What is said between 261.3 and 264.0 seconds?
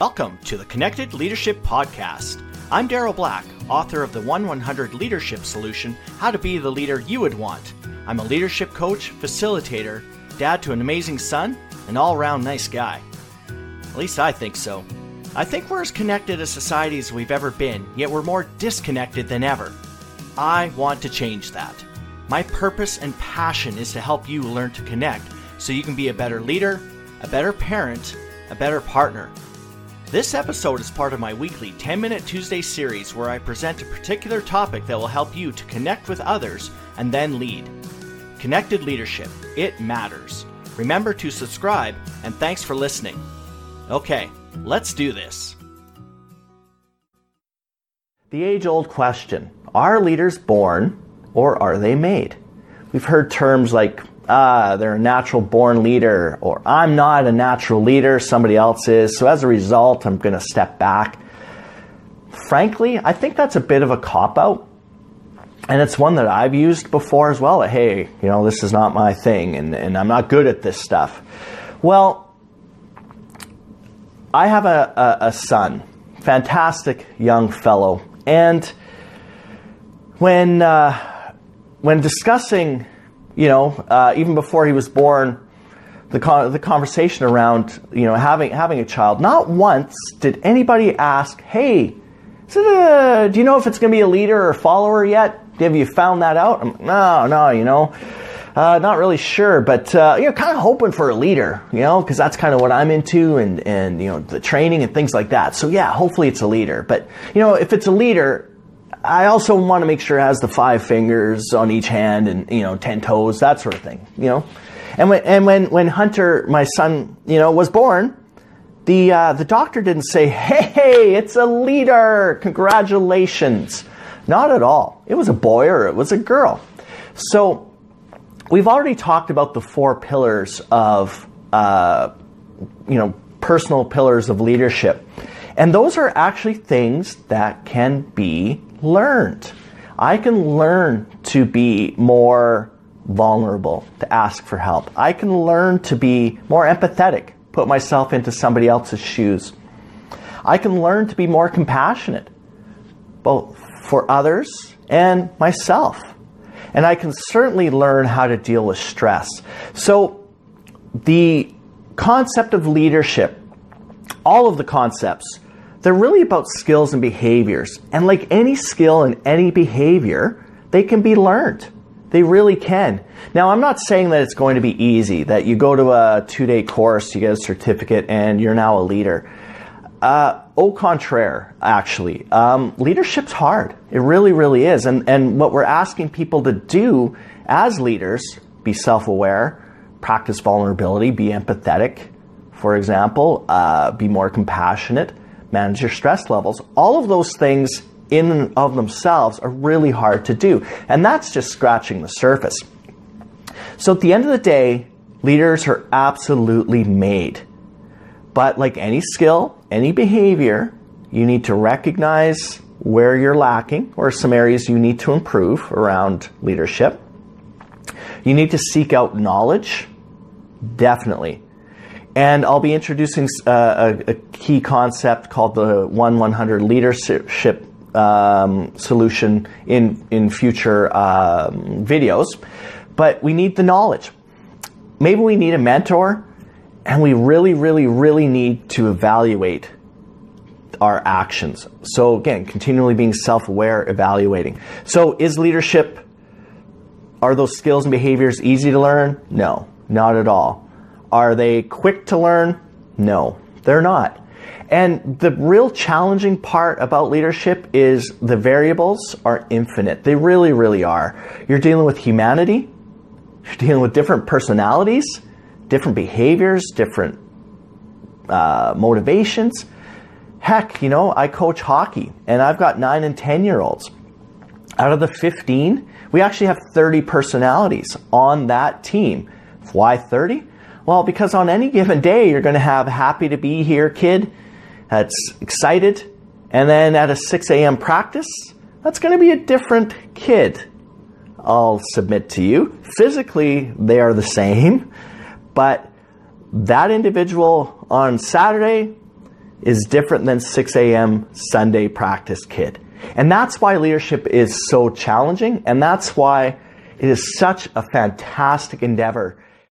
You're dealing with humanity, you're dealing with